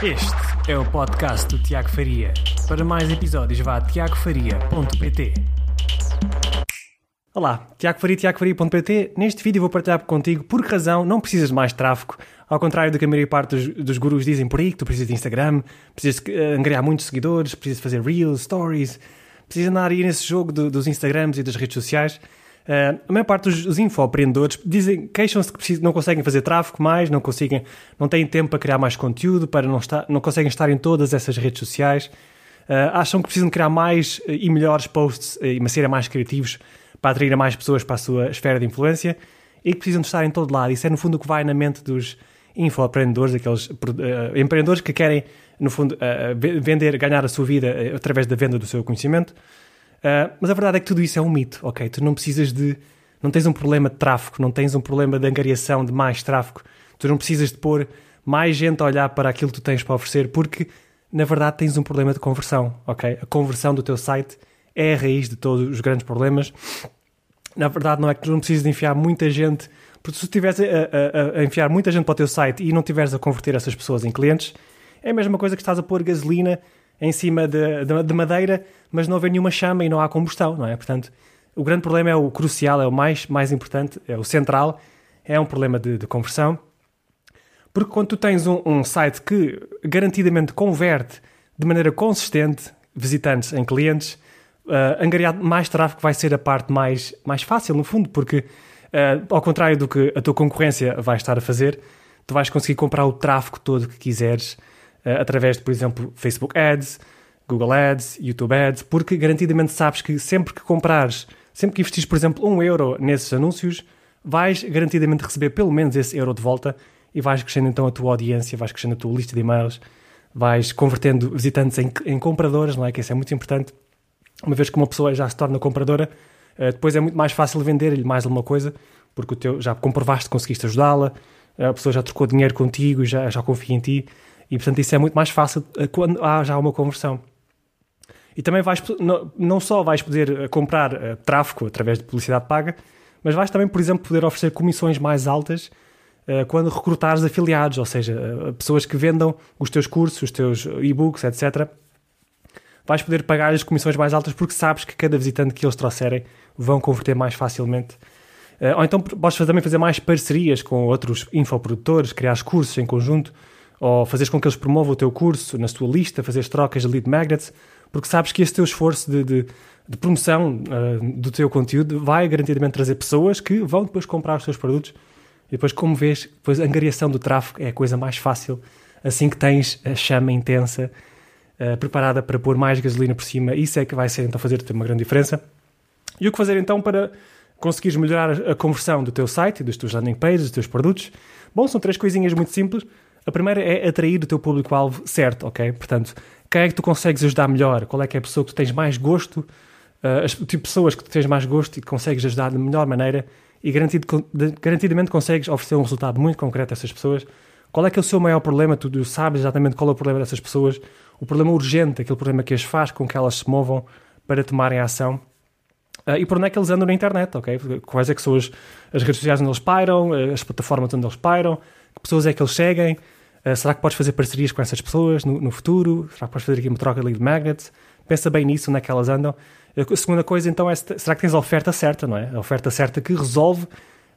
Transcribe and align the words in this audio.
Este 0.00 0.70
é 0.70 0.78
o 0.78 0.88
podcast 0.88 1.48
do 1.48 1.60
Tiago 1.60 1.88
Faria. 1.88 2.32
Para 2.68 2.84
mais 2.84 3.10
episódios, 3.10 3.58
vá 3.58 3.78
a 3.78 3.80
tiagofaria.pt. 3.80 5.34
Olá, 7.34 7.66
Tiago 7.76 7.98
Faria, 7.98 8.16
tiagofaria.pt. 8.16 9.14
Neste 9.16 9.42
vídeo 9.42 9.60
vou 9.60 9.68
partilhar 9.68 9.98
contigo 10.04 10.44
por 10.44 10.62
que 10.62 10.70
razão 10.70 11.04
não 11.04 11.20
precisas 11.20 11.48
de 11.48 11.54
mais 11.56 11.72
tráfego. 11.72 12.16
Ao 12.48 12.60
contrário 12.60 12.92
do 12.92 12.98
que 12.98 13.06
a 13.06 13.08
maioria 13.08 13.26
parte 13.26 13.56
dos, 13.56 13.84
dos 13.86 13.98
gurus 13.98 14.24
dizem 14.24 14.46
por 14.46 14.60
aí, 14.60 14.70
que 14.70 14.78
tu 14.78 14.84
precisas 14.84 15.08
de 15.08 15.14
Instagram, 15.14 15.64
precisas 15.96 16.22
de, 16.22 16.30
uh, 16.30 16.56
angariar 16.56 16.80
muitos 16.80 17.06
seguidores, 17.06 17.56
precisas 17.56 17.82
fazer 17.82 18.00
reels, 18.00 18.42
stories, 18.42 19.00
precisas 19.48 19.68
andar 19.68 19.90
aí 19.90 20.04
nesse 20.04 20.24
jogo 20.24 20.52
do, 20.52 20.70
dos 20.70 20.86
Instagrams 20.86 21.38
e 21.38 21.42
das 21.42 21.56
redes 21.56 21.74
sociais. 21.74 22.20
Uh, 22.68 23.00
a 23.08 23.12
maior 23.14 23.24
parte 23.24 23.44
dos, 23.44 23.64
dos 23.64 23.78
infoempreendedores 23.78 24.60
dizem, 24.62 25.06
queixam-se 25.06 25.50
que 25.50 25.56
precisam, 25.56 25.82
não 25.82 25.90
conseguem 25.90 26.22
fazer 26.22 26.42
tráfego 26.42 26.82
mais, 26.82 27.08
não 27.08 27.18
conseguem, 27.18 27.64
não 27.98 28.06
têm 28.06 28.26
tempo 28.26 28.50
para 28.50 28.58
criar 28.58 28.76
mais 28.76 28.94
conteúdo, 28.94 29.48
para 29.48 29.66
não 29.66 29.78
estar, 29.78 30.04
não 30.06 30.20
conseguem 30.20 30.48
estar 30.48 30.68
em 30.68 30.76
todas 30.76 31.14
essas 31.14 31.38
redes 31.38 31.60
sociais. 31.60 32.10
Uh, 32.68 32.92
acham 32.92 33.22
que 33.22 33.28
precisam 33.28 33.48
criar 33.48 33.70
mais 33.70 34.18
uh, 34.18 34.32
e 34.32 34.50
melhores 34.50 34.86
posts 34.86 35.38
e 35.40 35.66
serem 35.70 35.88
mais 35.88 36.08
criativos 36.08 36.58
para 37.00 37.12
atrair 37.12 37.34
mais 37.38 37.56
pessoas 37.56 37.82
para 37.82 37.94
a 37.94 37.98
sua 37.98 38.28
esfera 38.28 38.60
de 38.60 38.66
influência 38.66 39.16
e 39.64 39.72
que 39.72 39.78
precisam 39.78 40.02
de 40.02 40.06
estar 40.06 40.22
em 40.26 40.30
todo 40.30 40.52
lado. 40.52 40.70
Isso 40.70 40.86
é 40.86 40.90
no 40.90 40.98
fundo 40.98 41.14
o 41.14 41.18
que 41.18 41.26
vai 41.26 41.44
na 41.44 41.54
mente 41.54 41.82
dos 41.82 42.18
infoempreendedores, 42.54 43.34
aqueles 43.34 43.70
empreendedores 44.34 44.82
que 44.82 44.92
querem, 44.92 45.24
no 45.60 45.70
fundo, 45.70 45.96
vender, 46.60 46.98
ganhar 46.98 47.24
a 47.24 47.28
sua 47.28 47.44
vida 47.44 47.94
através 47.94 48.26
da 48.26 48.34
venda 48.34 48.58
do 48.58 48.66
seu 48.66 48.82
conhecimento. 48.82 49.32
Uh, 49.98 50.32
mas 50.40 50.50
a 50.50 50.54
verdade 50.54 50.76
é 50.76 50.80
que 50.80 50.86
tudo 50.86 51.02
isso 51.02 51.18
é 51.18 51.22
um 51.22 51.28
mito, 51.28 51.60
ok? 51.62 51.88
Tu 51.88 52.02
não 52.02 52.14
precisas 52.14 52.52
de. 52.52 52.76
Não 53.22 53.30
tens 53.30 53.46
um 53.46 53.52
problema 53.52 53.90
de 53.90 53.96
tráfego, 53.96 54.36
não 54.40 54.50
tens 54.50 54.74
um 54.74 54.80
problema 54.80 55.18
de 55.18 55.26
angariação 55.26 55.84
de 55.84 55.92
mais 55.92 56.22
tráfego. 56.22 56.62
Tu 56.98 57.08
não 57.08 57.16
precisas 57.16 57.50
de 57.50 57.58
pôr 57.58 57.88
mais 58.24 58.56
gente 58.56 58.80
a 58.80 58.84
olhar 58.84 59.08
para 59.08 59.28
aquilo 59.28 59.50
que 59.50 59.60
tu 59.60 59.62
tens 59.62 59.82
para 59.82 59.94
oferecer, 59.94 60.28
porque 60.28 60.68
na 61.12 61.24
verdade 61.24 61.56
tens 61.56 61.76
um 61.76 61.82
problema 61.82 62.12
de 62.12 62.20
conversão, 62.20 62.74
ok? 62.86 63.18
A 63.20 63.26
conversão 63.26 63.74
do 63.74 63.82
teu 63.82 63.96
site 63.96 64.38
é 64.74 64.94
a 64.94 64.96
raiz 64.96 65.28
de 65.28 65.34
todos 65.34 65.68
os 65.68 65.80
grandes 65.80 66.04
problemas. 66.04 66.52
Na 67.56 67.66
verdade, 67.66 68.00
não 68.00 68.08
é 68.08 68.14
que 68.14 68.20
tu 68.20 68.30
não 68.30 68.38
precisas 68.38 68.62
de 68.62 68.68
enfiar 68.68 68.94
muita 68.94 69.28
gente, 69.28 69.68
porque 70.00 70.14
se 70.16 70.20
tu 70.20 70.24
estiveres 70.24 70.60
a, 70.60 70.64
a, 70.64 71.40
a, 71.40 71.44
enfiar 71.44 71.68
muita 71.68 71.90
gente 71.90 72.04
para 72.04 72.12
o 72.12 72.16
teu 72.16 72.28
site 72.28 72.62
e 72.62 72.72
não 72.72 72.80
estiveres 72.80 73.12
a 73.12 73.18
converter 73.18 73.56
essas 73.56 73.74
pessoas 73.74 74.04
em 74.04 74.12
clientes, 74.12 74.54
é 75.02 75.10
a 75.10 75.14
mesma 75.14 75.36
coisa 75.36 75.56
que 75.56 75.62
estás 75.62 75.78
a 75.78 75.82
pôr 75.82 76.04
gasolina 76.04 76.60
em 77.00 77.12
cima 77.12 77.46
de, 77.46 77.84
de, 77.84 78.02
de, 78.02 78.14
madeira, 78.14 78.64
mas 78.90 79.06
não 79.06 79.14
houver 79.14 79.30
nenhuma 79.30 79.50
chama 79.50 79.84
e 79.84 79.88
não 79.88 80.00
há 80.00 80.08
combustão, 80.08 80.56
não 80.56 80.66
é? 80.66 80.76
Portanto, 80.76 81.12
o 81.54 81.62
grande 81.62 81.82
problema 81.82 82.10
é 82.10 82.14
o 82.14 82.30
crucial, 82.30 82.80
é 82.80 82.86
o 82.86 82.92
mais, 82.92 83.26
mais 83.26 83.52
importante, 83.52 84.00
é 84.06 84.16
o 84.16 84.24
central, 84.24 84.80
é 85.24 85.38
um 85.38 85.44
problema 85.44 85.78
de, 85.78 85.98
de 85.98 86.06
conversão. 86.06 86.58
Porque 87.72 87.90
quando 87.90 88.08
tu 88.08 88.16
tens 88.16 88.46
um, 88.46 88.62
um, 88.64 88.82
site 88.82 89.22
que 89.22 89.60
garantidamente 89.84 90.52
converte 90.52 91.20
de 91.56 91.66
maneira 91.66 91.92
consistente 91.92 92.72
visitantes 92.94 93.52
em 93.52 93.64
clientes, 93.64 94.14
uh, 94.66 95.00
angariar 95.00 95.34
mais 95.34 95.68
tráfego 95.68 96.00
vai 96.00 96.14
ser 96.14 96.34
a 96.34 96.38
parte 96.38 96.72
mais, 96.72 97.14
mais 97.24 97.42
fácil, 97.42 97.74
no 97.74 97.84
fundo, 97.84 98.08
porque 98.08 98.38
uh, 98.38 99.34
ao 99.34 99.42
contrário 99.42 99.76
do 99.76 99.86
que 99.86 100.12
a 100.16 100.22
tua 100.22 100.34
concorrência 100.34 101.00
vai 101.00 101.16
estar 101.16 101.38
a 101.38 101.40
fazer, 101.40 101.78
tu 102.26 102.34
vais 102.34 102.50
conseguir 102.50 102.74
comprar 102.74 103.04
o 103.06 103.12
tráfego 103.12 103.60
todo 103.60 103.88
que 103.88 103.98
quiseres 103.98 104.56
através 105.04 105.56
de, 105.56 105.62
por 105.62 105.70
exemplo, 105.70 106.12
Facebook 106.14 106.58
Ads, 106.58 106.98
Google 107.48 107.72
Ads, 107.72 108.18
YouTube 108.20 108.54
Ads, 108.54 108.82
porque 108.82 109.16
garantidamente 109.16 109.72
sabes 109.72 110.02
que 110.02 110.18
sempre 110.18 110.52
que 110.52 110.60
comprares, 110.60 111.26
sempre 111.54 111.76
que 111.76 111.82
investires, 111.82 112.04
por 112.04 112.16
exemplo, 112.16 112.46
um 112.46 112.62
euro 112.62 112.96
nesses 113.00 113.32
anúncios, 113.32 113.84
vais 114.22 114.62
garantidamente 114.64 115.24
receber 115.24 115.50
pelo 115.50 115.72
menos 115.72 115.96
esse 115.96 116.16
euro 116.16 116.34
de 116.34 116.42
volta 116.42 116.76
e 117.14 117.20
vais 117.20 117.42
crescendo 117.42 117.68
então 117.68 117.86
a 117.86 117.90
tua 117.90 118.12
audiência, 118.12 118.58
vais 118.58 118.70
crescendo 118.70 118.92
a 118.92 118.96
tua 118.96 119.16
lista 119.16 119.34
de 119.34 119.40
e-mails, 119.40 119.80
vais 120.34 120.72
convertendo 120.72 121.30
visitantes 121.30 121.78
em, 121.78 121.90
em 122.04 122.18
compradores, 122.18 122.76
não 122.76 122.84
é? 122.84 122.92
Que 122.92 123.00
isso 123.00 123.12
é 123.12 123.14
muito 123.14 123.32
importante. 123.32 123.72
Uma 124.44 124.54
vez 124.54 124.68
que 124.68 124.76
uma 124.76 124.86
pessoa 124.86 125.14
já 125.14 125.28
se 125.28 125.34
torna 125.34 125.58
compradora, 125.58 126.10
uh, 126.58 126.66
depois 126.66 126.94
é 126.94 127.00
muito 127.00 127.16
mais 127.16 127.32
fácil 127.32 127.60
vender-lhe 127.60 128.04
mais 128.04 128.24
alguma 128.24 128.42
coisa, 128.42 128.74
porque 129.14 129.34
o 129.34 129.36
teu, 129.36 129.60
já 129.60 129.74
comprovaste 129.74 130.24
que 130.24 130.30
conseguiste 130.30 130.66
ajudá-la, 130.66 131.12
a 131.58 131.72
pessoa 131.72 131.92
já 131.92 132.02
trocou 132.02 132.26
dinheiro 132.26 132.54
contigo, 132.54 133.04
já, 133.04 133.28
já 133.30 133.42
confia 133.42 133.74
em 133.74 133.80
ti 133.80 134.06
e, 134.50 134.56
portanto, 134.56 134.78
isso 134.78 134.94
é 134.94 134.98
muito 134.98 135.14
mais 135.14 135.30
fácil 135.30 135.64
eh, 135.76 135.86
quando 135.86 136.22
há 136.24 136.42
já 136.42 136.56
uma 136.56 136.72
conversão. 136.72 137.20
E 138.36 138.42
também 138.42 138.62
vais, 138.62 138.82
não, 139.36 139.60
só 139.60 139.82
vais 139.82 140.00
poder 140.00 140.44
eh, 140.44 140.48
comprar 140.48 140.94
uh, 140.94 141.16
tráfego 141.24 141.66
através 141.66 141.98
de 141.98 142.04
publicidade 142.04 142.46
paga, 142.46 142.76
mas 143.22 143.34
vais 143.34 143.50
também, 143.50 143.68
por 143.68 143.80
exemplo, 143.80 144.06
poder 144.06 144.24
oferecer 144.24 144.50
comissões 144.52 144.98
mais 144.98 145.26
altas 145.26 145.70
quando 146.46 146.68
recrutares 146.68 147.24
afiliados, 147.24 147.78
ou 147.78 147.86
seja, 147.86 148.14
pessoas 148.58 148.84
que 148.84 148.98
vendam 148.98 149.34
os 149.58 149.70
teus 149.70 149.86
cursos, 149.86 150.20
os 150.20 150.30
teus 150.30 150.68
e-books, 150.82 151.24
etc. 151.24 151.66
Vais 152.84 153.00
poder 153.00 153.22
pagar 153.22 153.54
as 153.54 153.62
comissões 153.62 153.96
mais 153.96 154.12
altas 154.12 154.34
porque 154.34 154.52
sabes 154.52 154.84
que 154.84 154.94
cada 154.94 155.16
visitante 155.16 155.54
que 155.54 155.64
eles 155.64 155.74
trouxerem 155.74 156.24
vão 156.56 156.82
converter 156.82 157.14
mais 157.16 157.32
facilmente. 157.32 157.96
ou 158.76 158.84
então 158.84 159.00
podes 159.00 159.38
também 159.38 159.62
fazer 159.62 159.78
mais 159.78 159.98
parcerias 159.98 160.60
com 160.60 160.84
outros 160.84 161.26
infoprodutores, 161.32 162.12
criar 162.12 162.42
cursos 162.42 162.76
em 162.76 162.84
conjunto, 162.84 163.32
ou 163.80 164.04
fazeres 164.04 164.28
com 164.28 164.40
que 164.40 164.46
eles 164.46 164.56
promovam 164.56 164.92
o 164.92 164.96
teu 164.96 165.10
curso 165.10 165.58
na 165.58 165.68
sua 165.68 165.88
lista, 165.88 166.22
fazeres 166.22 166.48
trocas 166.48 166.82
de 166.82 166.88
lead 166.88 167.08
magnets, 167.08 167.52
porque 167.92 168.08
sabes 168.08 168.32
que 168.32 168.42
esse 168.42 168.52
teu 168.52 168.64
esforço 168.64 169.10
de, 169.10 169.24
de, 169.24 169.46
de 169.88 169.96
promoção 169.96 170.62
uh, 170.62 171.20
do 171.20 171.30
teu 171.30 171.48
conteúdo 171.48 172.00
vai 172.00 172.28
garantidamente 172.28 172.72
trazer 172.72 172.96
pessoas 172.96 173.40
que 173.40 173.60
vão 173.60 173.84
depois 173.84 174.04
comprar 174.04 174.36
os 174.36 174.44
teus 174.44 174.56
produtos 174.56 174.92
e 175.48 175.52
depois, 175.52 175.72
como 175.72 175.94
vês, 175.94 176.24
depois 176.24 176.60
a 176.60 176.64
angariação 176.64 177.10
do 177.10 177.18
tráfego 177.18 177.62
é 177.62 177.68
a 177.68 177.72
coisa 177.72 177.96
mais 177.96 178.16
fácil 178.16 178.60
assim 179.02 179.28
que 179.28 179.36
tens 179.36 179.80
a 179.84 179.94
chama 179.94 180.32
intensa 180.32 180.90
uh, 181.58 181.76
preparada 181.76 182.22
para 182.22 182.38
pôr 182.38 182.56
mais 182.56 182.80
gasolina 182.80 183.14
por 183.14 183.24
cima, 183.24 183.54
isso 183.54 183.78
é 183.78 183.84
que 183.84 183.94
vai 183.94 184.08
ser 184.08 184.24
então 184.24 184.38
fazer-te 184.38 184.72
uma 184.72 184.84
grande 184.84 184.98
diferença. 184.98 185.42
E 186.20 186.26
o 186.26 186.32
que 186.32 186.36
fazer 186.36 186.56
então 186.56 186.82
para 186.82 187.12
conseguires 187.58 187.96
melhorar 187.96 188.32
a 188.50 188.54
conversão 188.54 189.02
do 189.02 189.12
teu 189.12 189.26
site, 189.26 189.62
dos 189.62 189.76
teus 189.76 189.92
landing 189.92 190.14
pages, 190.14 190.42
dos 190.42 190.50
teus 190.50 190.66
produtos? 190.66 191.12
Bom, 191.54 191.66
são 191.66 191.80
três 191.80 191.96
coisinhas 191.96 192.32
muito 192.34 192.50
simples. 192.50 192.84
A 193.28 193.30
primeira 193.30 193.60
é 193.60 193.86
atrair 193.86 194.24
o 194.24 194.26
teu 194.26 194.38
público-alvo 194.38 195.02
certo, 195.04 195.46
ok? 195.46 195.70
Portanto, 195.72 196.14
quem 196.50 196.62
é 196.62 196.68
que 196.68 196.74
tu 196.74 196.80
consegues 196.80 197.22
ajudar 197.22 197.46
melhor? 197.46 197.84
Qual 197.84 198.00
é 198.00 198.06
que 198.06 198.16
é 198.16 198.20
a 198.20 198.22
pessoa 198.22 198.42
que 198.42 198.52
tu 198.52 198.54
tens 198.54 198.72
mais 198.72 198.96
gosto? 198.96 199.40
Uh, 200.02 200.24
as, 200.24 200.32
tipo 200.32 200.46
de 200.46 200.56
pessoas 200.56 200.94
que 200.94 201.04
tu 201.04 201.10
tens 201.10 201.26
mais 201.26 201.44
gosto 201.44 201.76
e 201.76 201.82
que 201.82 201.86
consegues 201.86 202.24
ajudar 202.24 202.50
da 202.50 202.58
melhor 202.58 202.86
maneira 202.86 203.26
e 203.62 203.70
garantido, 203.70 204.06
garantidamente 204.62 205.10
consegues 205.10 205.46
oferecer 205.46 205.74
um 205.74 205.82
resultado 205.82 206.18
muito 206.18 206.38
concreto 206.38 206.72
a 206.72 206.74
essas 206.74 206.90
pessoas. 206.90 207.26
Qual 207.70 207.84
é 207.86 207.90
que 207.90 207.98
é 207.98 208.00
o 208.00 208.02
seu 208.02 208.18
maior 208.18 208.40
problema? 208.40 208.78
Tu 208.78 209.04
sabes 209.04 209.42
exatamente 209.42 209.76
qual 209.76 209.90
é 209.90 209.92
o 209.92 209.94
problema 209.94 210.20
dessas 210.20 210.40
pessoas, 210.40 210.80
o 211.20 211.26
problema 211.26 211.50
urgente, 211.50 212.00
aquele 212.00 212.16
problema 212.16 212.42
que 212.42 212.54
as 212.54 212.62
faz 212.62 212.90
com 212.90 213.06
que 213.06 213.14
elas 213.14 213.34
se 213.34 213.50
movam 213.50 213.84
para 214.26 214.42
tomarem 214.42 214.78
ação. 214.78 215.20
Uh, 216.06 216.16
e 216.16 216.24
por 216.24 216.38
onde 216.38 216.46
é 216.46 216.50
que 216.50 216.58
eles 216.58 216.70
andam 216.70 216.86
na 216.86 216.94
internet, 216.94 217.36
ok? 217.36 217.58
Quais 217.84 218.08
é 218.08 218.14
que 218.14 218.22
são 218.22 218.36
as, 218.36 218.50
as 218.90 219.02
redes 219.02 219.18
sociais 219.18 219.38
onde 219.38 219.50
eles 219.50 219.58
pairam, 219.58 220.14
as 220.32 220.42
plataformas 220.42 220.94
onde 220.94 221.04
eles 221.04 221.16
pairam, 221.16 221.56
que 221.94 222.00
pessoas 222.00 222.24
é 222.24 222.32
que 222.32 222.40
eles 222.40 222.54
seguem, 222.54 222.96
Uh, 223.44 223.56
será 223.56 223.74
que 223.74 223.80
podes 223.80 223.96
fazer 223.96 224.12
parcerias 224.12 224.52
com 224.52 224.60
essas 224.62 224.80
pessoas 224.80 225.24
no, 225.24 225.40
no, 225.40 225.50
futuro? 225.50 226.08
Será 226.14 226.26
que 226.26 226.32
podes 226.32 226.46
fazer 226.46 226.58
aqui 226.58 226.68
uma 226.68 226.78
troca 226.78 227.00
de 227.00 227.22
magnets? 227.22 227.72
Pensa 228.06 228.30
bem 228.30 228.44
nisso, 228.44 228.70
onde 228.70 228.78
é 228.78 228.80
que 228.80 228.90
elas 228.90 229.08
andam. 229.08 229.34
A 229.76 229.96
segunda 229.96 230.24
coisa, 230.24 230.48
então, 230.48 230.68
é 230.68 230.74
será 230.74 231.14
que 231.14 231.20
tens 231.20 231.34
a 231.34 231.38
oferta 231.38 231.70
certa, 231.72 232.06
não 232.06 232.16
é? 232.16 232.30
A 232.34 232.38
oferta 232.38 232.70
certa 232.70 233.00
que 233.00 233.14
resolve 233.14 233.66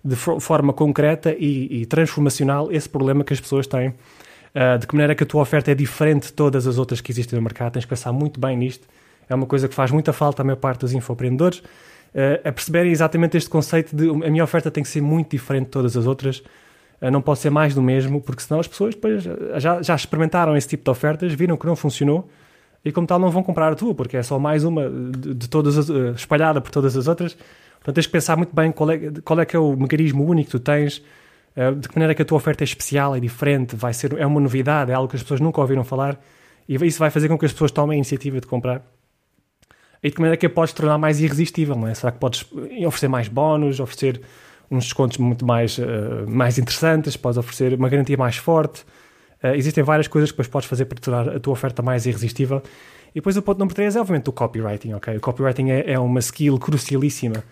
de 0.04 0.16
forma 0.16 0.74
concreta 0.74 1.36
e, 1.38 1.82
e 1.82 1.86
transformacional 1.86 2.72
esse 2.72 2.90
problema 2.90 3.24
que 3.24 3.34
as 3.34 3.40
pessoas 3.40 3.68
têm. 3.68 3.90
Uh, 3.90 4.78
de 4.78 4.86
que 4.88 4.94
maneira 4.94 5.16
que 5.16 5.24
a 5.24 5.26
tua 5.26 5.42
oferta 5.42 5.72
é 5.72 5.76
diferente 5.76 6.28
de 6.28 6.34
todas 6.34 6.68
as 6.68 6.78
outras 6.78 7.00
que 7.00 7.12
existem 7.12 7.38
no 7.38 7.44
mercado. 7.44 7.74
Tens 7.74 7.86
que 7.86 7.90
pensar 7.90 8.12
muito 8.12 8.40
bem 8.40 8.58
nisto. 8.58 8.88
É 9.30 9.36
uma 9.36 9.46
coisa 9.46 9.68
que 9.68 9.76
faz 9.76 9.92
muita 9.92 10.12
falta 10.12 10.42
à 10.42 10.46
maior 10.46 10.58
parte 10.58 10.82
dos 10.82 10.94
infoempreendedores. 10.94 11.60
Uh, 11.60 12.42
a 12.44 12.52
perceberem 12.52 12.92
exatamente 12.92 13.38
este 13.38 13.50
conceito 13.50 13.96
de 13.96 14.10
a 14.10 14.30
minha 14.30 14.44
oferta 14.44 14.70
tem 14.70 14.84
que 14.84 14.90
ser 14.90 15.02
muito 15.02 15.30
diferente 15.32 15.66
de 15.66 15.72
todas 15.72 15.96
as 15.96 16.06
outras 16.06 16.44
não 17.10 17.22
pode 17.22 17.40
ser 17.40 17.50
mais 17.50 17.74
do 17.74 17.82
mesmo, 17.82 18.22
porque 18.22 18.44
senão 18.44 18.60
as 18.60 18.68
pessoas 18.68 18.94
depois 18.94 19.24
já, 19.58 19.82
já 19.82 19.96
experimentaram 19.96 20.56
esse 20.56 20.68
tipo 20.68 20.84
de 20.84 20.90
ofertas, 20.92 21.34
viram 21.34 21.58
que 21.58 21.66
não 21.66 21.76
funcionou 21.76 22.30
e, 22.86 22.92
como 22.92 23.08
tal, 23.08 23.18
não 23.18 23.32
vão 23.32 23.42
comprar 23.42 23.72
a 23.72 23.76
tua, 23.76 23.96
porque 23.96 24.18
é 24.18 24.24
só 24.24 24.38
mais 24.38 24.64
uma 24.64 24.90
de, 24.90 25.34
de 25.34 25.50
todas 25.50 25.78
as, 25.78 25.90
eh, 25.90 26.12
espalhada 26.16 26.62
por 26.62 26.72
todas 26.72 26.96
as 26.98 27.08
outras. 27.08 27.36
Portanto, 27.76 27.96
tens 27.96 28.06
que 28.06 28.12
pensar 28.12 28.36
muito 28.36 28.56
bem 28.56 28.72
qual 28.72 28.92
é, 28.92 29.00
qual 29.24 29.40
é 29.40 29.46
que 29.46 29.56
é 29.56 29.60
o 29.60 29.76
mecanismo 29.76 30.24
único 30.24 30.52
que 30.52 30.58
tu 30.58 30.60
tens, 30.60 31.04
eh, 31.56 31.72
de 31.72 31.88
que 31.88 31.96
maneira 31.96 32.14
que 32.14 32.22
a 32.22 32.26
tua 32.26 32.38
oferta 32.38 32.64
é 32.64 32.66
especial, 32.66 33.16
é 33.16 33.20
diferente, 33.20 33.76
vai 33.76 33.94
ser, 33.94 34.18
é 34.20 34.26
uma 34.26 34.40
novidade, 34.40 34.92
é 34.92 34.94
algo 34.94 35.08
que 35.08 35.16
as 35.16 35.24
pessoas 35.24 35.40
nunca 35.40 35.62
ouviram 35.62 35.84
falar 35.84 36.20
e 36.68 36.76
isso 36.86 37.00
vai 37.00 37.10
fazer 37.10 37.28
com 37.28 37.38
que 37.38 37.46
as 37.46 37.52
pessoas 37.52 37.72
tomem 37.72 37.96
a 37.96 37.98
iniciativa 37.98 38.40
de 38.40 38.48
comprar. 38.48 38.82
E 40.02 40.10
de 40.10 40.16
que 40.16 40.22
maneira 40.22 40.38
que 40.38 40.46
a 40.46 40.50
podes 40.50 40.74
tornar 40.74 40.98
mais 40.98 41.20
irresistível, 41.20 41.76
não 41.76 41.88
é? 41.88 41.94
Será 41.94 42.12
que 42.12 42.18
podes 42.18 42.46
oferecer 42.86 43.08
mais 43.08 43.28
bónus, 43.28 43.80
oferecer 43.80 44.22
uns 44.72 44.86
descontos 44.86 45.18
muito 45.18 45.46
mais, 45.46 45.78
uh, 45.78 45.84
mais 46.28 46.58
interessantes, 46.58 47.18
podes 47.18 47.38
oferecer 47.38 47.74
uma 47.74 47.90
garantia 47.90 48.16
mais 48.18 48.38
forte. 48.38 48.84
Uh, 49.44 49.54
existem 49.56 49.84
várias 49.84 50.08
coisas 50.08 50.32
que 50.32 50.36
depois 50.36 50.48
podes 50.48 50.70
fazer 50.70 50.86
para 50.86 50.98
tornar 50.98 51.30
a 51.36 51.40
tua 51.40 51.52
oferta 51.52 51.82
mais 51.82 52.06
irresistível. 52.06 52.64
E 53.12 53.16
depois 53.16 53.36
o 53.36 53.42
ponto 53.42 53.60
número 53.60 53.76
3 53.76 53.98
é 53.98 54.00
obviamente 54.00 54.30
o 54.30 54.34
copywriting, 54.34 54.94
ok? 54.94 55.18
O 55.18 55.20
copywriting 55.20 55.70
é, 55.70 55.92
é 55.92 56.00
uma 56.00 56.20
skill 56.20 56.58
crucialíssima, 56.58 57.44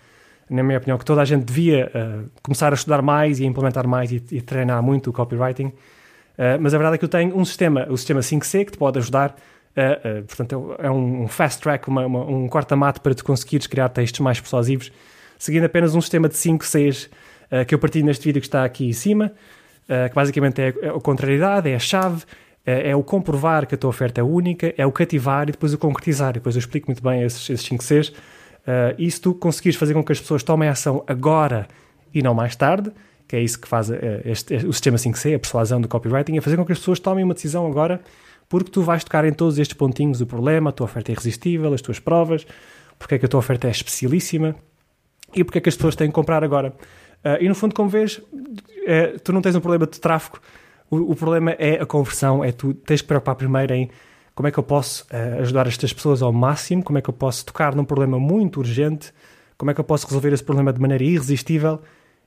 na 0.48 0.62
minha 0.62 0.78
opinião, 0.78 0.96
que 0.96 1.04
toda 1.04 1.20
a 1.20 1.24
gente 1.24 1.44
devia 1.44 1.92
uh, 1.94 2.30
começar 2.42 2.72
a 2.72 2.74
estudar 2.74 3.02
mais 3.02 3.38
e 3.38 3.44
a 3.44 3.46
implementar 3.46 3.86
mais 3.86 4.10
e, 4.10 4.24
e 4.32 4.40
treinar 4.40 4.82
muito 4.82 5.10
o 5.10 5.12
copywriting. 5.12 5.72
mas 6.58 6.72
a 6.72 6.78
verdade 6.78 6.94
é 6.94 6.98
que 6.98 7.04
eu 7.04 7.08
tenho 7.08 7.36
um 7.36 7.44
sistema, 7.44 7.86
o 7.90 7.96
sistema 7.98 8.20
5C, 8.20 8.64
que 8.64 8.72
te 8.72 8.78
pode 8.78 8.98
ajudar. 8.98 9.36
Uh, 9.70 10.24
portanto, 10.24 10.74
é 10.78 10.90
um 10.90 11.28
fast 11.28 11.62
track, 11.62 11.86
uma, 11.86 12.04
uma, 12.04 12.24
um 12.24 12.48
corta-mato 12.48 13.00
para 13.00 13.14
tu 13.14 13.24
conseguires 13.24 13.66
criar 13.66 13.88
textos 13.90 14.18
mais 14.20 14.40
persuasivos, 14.40 14.90
seguindo 15.40 15.64
apenas 15.64 15.94
um 15.94 16.00
sistema 16.00 16.28
de 16.28 16.36
5 16.36 16.64
Cs 16.64 17.10
que 17.66 17.74
eu 17.74 17.80
partilho 17.80 18.06
neste 18.06 18.24
vídeo 18.24 18.40
que 18.40 18.46
está 18.46 18.64
aqui 18.64 18.88
em 18.88 18.92
cima, 18.92 19.32
que 19.88 20.14
basicamente 20.14 20.62
é 20.62 20.68
a 20.68 21.00
contrariedade, 21.00 21.68
é 21.68 21.74
a 21.74 21.80
chave, 21.80 22.22
é, 22.64 22.90
é, 22.90 22.96
o 22.96 23.02
comprovar 23.02 23.66
que 23.66 23.74
a 23.74 23.78
tua 23.78 23.90
oferta 23.90 24.20
é 24.20 24.24
única, 24.24 24.72
é 24.76 24.84
o 24.84 24.92
cativar 24.92 25.48
e 25.48 25.52
depois 25.52 25.72
o 25.72 25.78
concretizar. 25.78 26.30
E 26.30 26.34
depois 26.34 26.54
eu 26.54 26.60
explico 26.60 26.88
muito 26.88 27.02
bem 27.02 27.22
esses, 27.22 27.48
esses 27.48 27.66
5 27.66 27.82
Cs. 27.82 28.08
Uh, 28.08 28.94
e 28.98 29.10
se 29.10 29.20
tu 29.20 29.34
conseguires 29.34 29.78
fazer 29.78 29.94
com 29.94 30.04
que 30.04 30.12
as 30.12 30.20
pessoas 30.20 30.42
tomem 30.42 30.68
ação 30.68 31.02
agora 31.06 31.66
e 32.12 32.22
não 32.22 32.34
mais 32.34 32.54
tarde, 32.54 32.92
que 33.26 33.34
é 33.34 33.40
isso 33.40 33.58
que 33.58 33.66
faz 33.66 33.88
uh, 33.88 33.94
este, 34.24 34.54
o 34.66 34.72
sistema 34.72 34.98
5C, 34.98 35.34
a 35.34 35.38
persuasão 35.38 35.80
do 35.80 35.88
copywriting, 35.88 36.36
é 36.36 36.40
fazer 36.40 36.56
com 36.56 36.64
que 36.66 36.72
as 36.72 36.78
pessoas 36.78 37.00
tomem 37.00 37.24
uma 37.24 37.32
decisão 37.32 37.66
agora, 37.66 38.00
porque 38.48 38.70
tu 38.70 38.82
vais 38.82 39.02
tocar 39.02 39.24
em 39.24 39.32
todos 39.32 39.58
estes 39.58 39.76
pontinhos 39.76 40.18
do 40.18 40.26
problema, 40.26 40.70
a 40.70 40.72
tua 40.72 40.84
oferta 40.84 41.10
é 41.10 41.14
irresistível, 41.14 41.72
as 41.72 41.80
tuas 41.80 41.98
provas, 41.98 42.46
porque 42.98 43.14
é 43.14 43.18
que 43.18 43.24
a 43.24 43.28
tua 43.28 43.38
oferta 43.38 43.66
é 43.66 43.70
especialíssima 43.70 44.54
e 45.34 45.44
porque 45.44 45.58
é 45.58 45.60
que 45.60 45.68
as 45.68 45.76
pessoas 45.76 45.96
têm 45.96 46.08
que 46.08 46.14
comprar 46.14 46.42
agora. 46.44 46.74
Uh, 47.24 47.42
e 47.42 47.48
no 47.48 47.54
fundo, 47.54 47.74
como 47.74 47.88
vês, 47.88 48.20
é, 48.86 49.18
tu 49.18 49.32
não 49.32 49.42
tens 49.42 49.54
um 49.54 49.60
problema 49.60 49.86
de 49.86 50.00
tráfego, 50.00 50.40
o, 50.90 51.12
o, 51.12 51.16
problema 51.16 51.52
é 51.52 51.80
a 51.80 51.86
conversão, 51.86 52.42
é 52.42 52.50
tu 52.50 52.74
tens 52.74 53.00
que 53.00 53.06
preocupar 53.06 53.34
primeiro 53.36 53.72
em 53.74 53.90
como 54.34 54.48
é 54.48 54.50
que 54.50 54.58
eu 54.58 54.62
posso 54.62 55.04
uh, 55.04 55.40
ajudar 55.40 55.66
estas 55.66 55.92
pessoas 55.92 56.22
ao 56.22 56.32
máximo, 56.32 56.82
como 56.82 56.98
é 56.98 57.02
que 57.02 57.10
eu 57.10 57.14
posso 57.14 57.44
tocar 57.44 57.74
num 57.74 57.84
problema 57.84 58.18
muito 58.18 58.58
urgente, 58.58 59.12
como 59.56 59.70
é 59.70 59.74
que 59.74 59.80
eu 59.80 59.84
posso 59.84 60.06
resolver 60.06 60.32
esse 60.32 60.42
problema 60.42 60.72
de 60.72 60.80
maneira 60.80 61.04
irresistível 61.04 61.80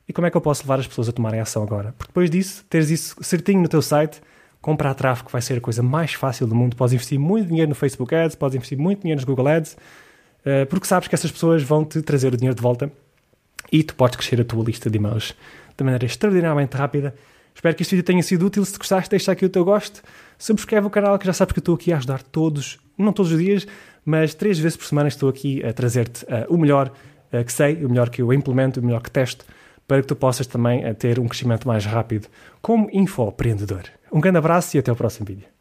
e 0.08 0.14
como 0.14 0.28
é 0.28 0.30
que 0.30 0.38
eu 0.38 0.42
posso 0.42 0.64
levar 0.64 0.80
as 0.80 0.88
pessoas 0.88 1.10
a 1.10 1.12
tomarem 1.12 1.40
ação 1.40 1.64
agora. 1.64 1.94
Porque 1.98 2.12
depois 2.12 2.30
disso, 2.30 2.64
teres 2.70 2.90
isso 2.90 3.16
certinho 3.22 3.62
no 3.62 3.68
teu 3.68 3.82
site, 3.82 4.22
comprar 4.62 4.94
tráfego 4.94 5.30
vai 5.30 5.42
ser 5.42 5.58
a 5.58 5.62
coisa 5.62 5.82
mais 5.82 6.14
fácil 6.14 6.46
do 6.46 6.54
mundo. 6.54 6.76
Podes 6.76 6.94
investir 6.94 7.20
muito 7.20 7.48
dinheiro 7.48 7.70
no 7.70 7.76
Facebook 7.76 8.14
Ads, 8.14 8.36
podes 8.36 8.56
investir 8.56 8.78
muito 8.78 9.02
dinheiro 9.02 9.20
nos 9.20 9.26
Google 9.26 9.48
Ads, 9.48 9.76
uh, 10.46 10.66
porque 10.68 10.88
sabes 10.88 11.08
que 11.08 11.16
essas 11.16 11.32
pessoas 11.32 11.64
vão 11.64 11.84
te 11.86 12.02
trazer 12.02 12.34
o 12.34 12.38
dinheiro 12.38 12.56
de 12.56 12.62
volta 12.62 12.92
e 13.72 13.84
tu 13.84 13.96
podes 13.96 14.16
crescer 14.16 14.40
a 14.40 14.46
tua 14.46 14.64
lista 14.64 14.90
de 14.90 14.98
e-mails 14.98 15.36
de 15.76 15.84
maneira 15.84 16.06
extraordinariamente 16.06 16.78
rápida 16.78 17.14
Espero 17.56 17.76
que 17.76 17.84
este 17.84 17.96
vídeo 17.96 18.06
tenha 18.06 18.24
sido 18.24 18.46
útil. 18.46 18.66
Se 18.66 18.74
te 18.74 18.80
gostaste, 18.80 19.10
deixa 19.10 19.32
aqui 19.32 19.46
o 19.46 19.50
teu 19.50 19.64
gosto. 19.64 20.02
Subscreve 20.38 20.88
o 20.88 20.90
canal 20.90 21.18
que 21.20 21.26
já 21.26 21.34
sabes 21.34 21.54
que 21.54 21.60
eu 21.60 21.62
estou 21.62 21.76
aqui 21.76 21.94
a 21.94 21.98
ajudar 21.98 22.24
todos, 22.24 22.80
não 22.98 23.14
todos 23.14 23.32
os 23.32 23.40
dias, 23.40 23.68
mas 24.04 24.34
três 24.34 24.60
vezes 24.60 24.76
por 24.76 24.86
semana 24.86 25.08
estou 25.08 25.30
aqui 25.30 25.64
a 25.64 25.72
trazer-te 25.72 26.26
uh, 26.26 26.46
o 26.50 26.58
melhor 26.58 26.92
uh, 27.32 27.44
que 27.44 27.54
sei, 27.54 27.86
o 27.86 27.90
melhor 27.90 28.10
que 28.10 28.22
eu 28.22 28.34
implemento, 28.34 28.80
o 28.80 28.84
melhor 28.84 29.02
que 29.02 29.12
testo, 29.12 29.46
para 29.88 30.02
que 30.02 30.08
tu 30.08 30.16
possas 30.16 30.48
também 30.48 30.94
ter 30.96 31.20
um 31.20 31.28
crescimento 31.28 31.68
mais 31.68 31.86
rápido 31.86 32.28
como 32.62 32.90
infoempreendedor. 32.92 33.84
Um 34.12 34.20
grande 34.20 34.38
abraço 34.38 34.76
e 34.76 34.80
até 34.80 34.92
o 34.92 34.96
próximo 34.96 35.26
vídeo. 35.26 35.53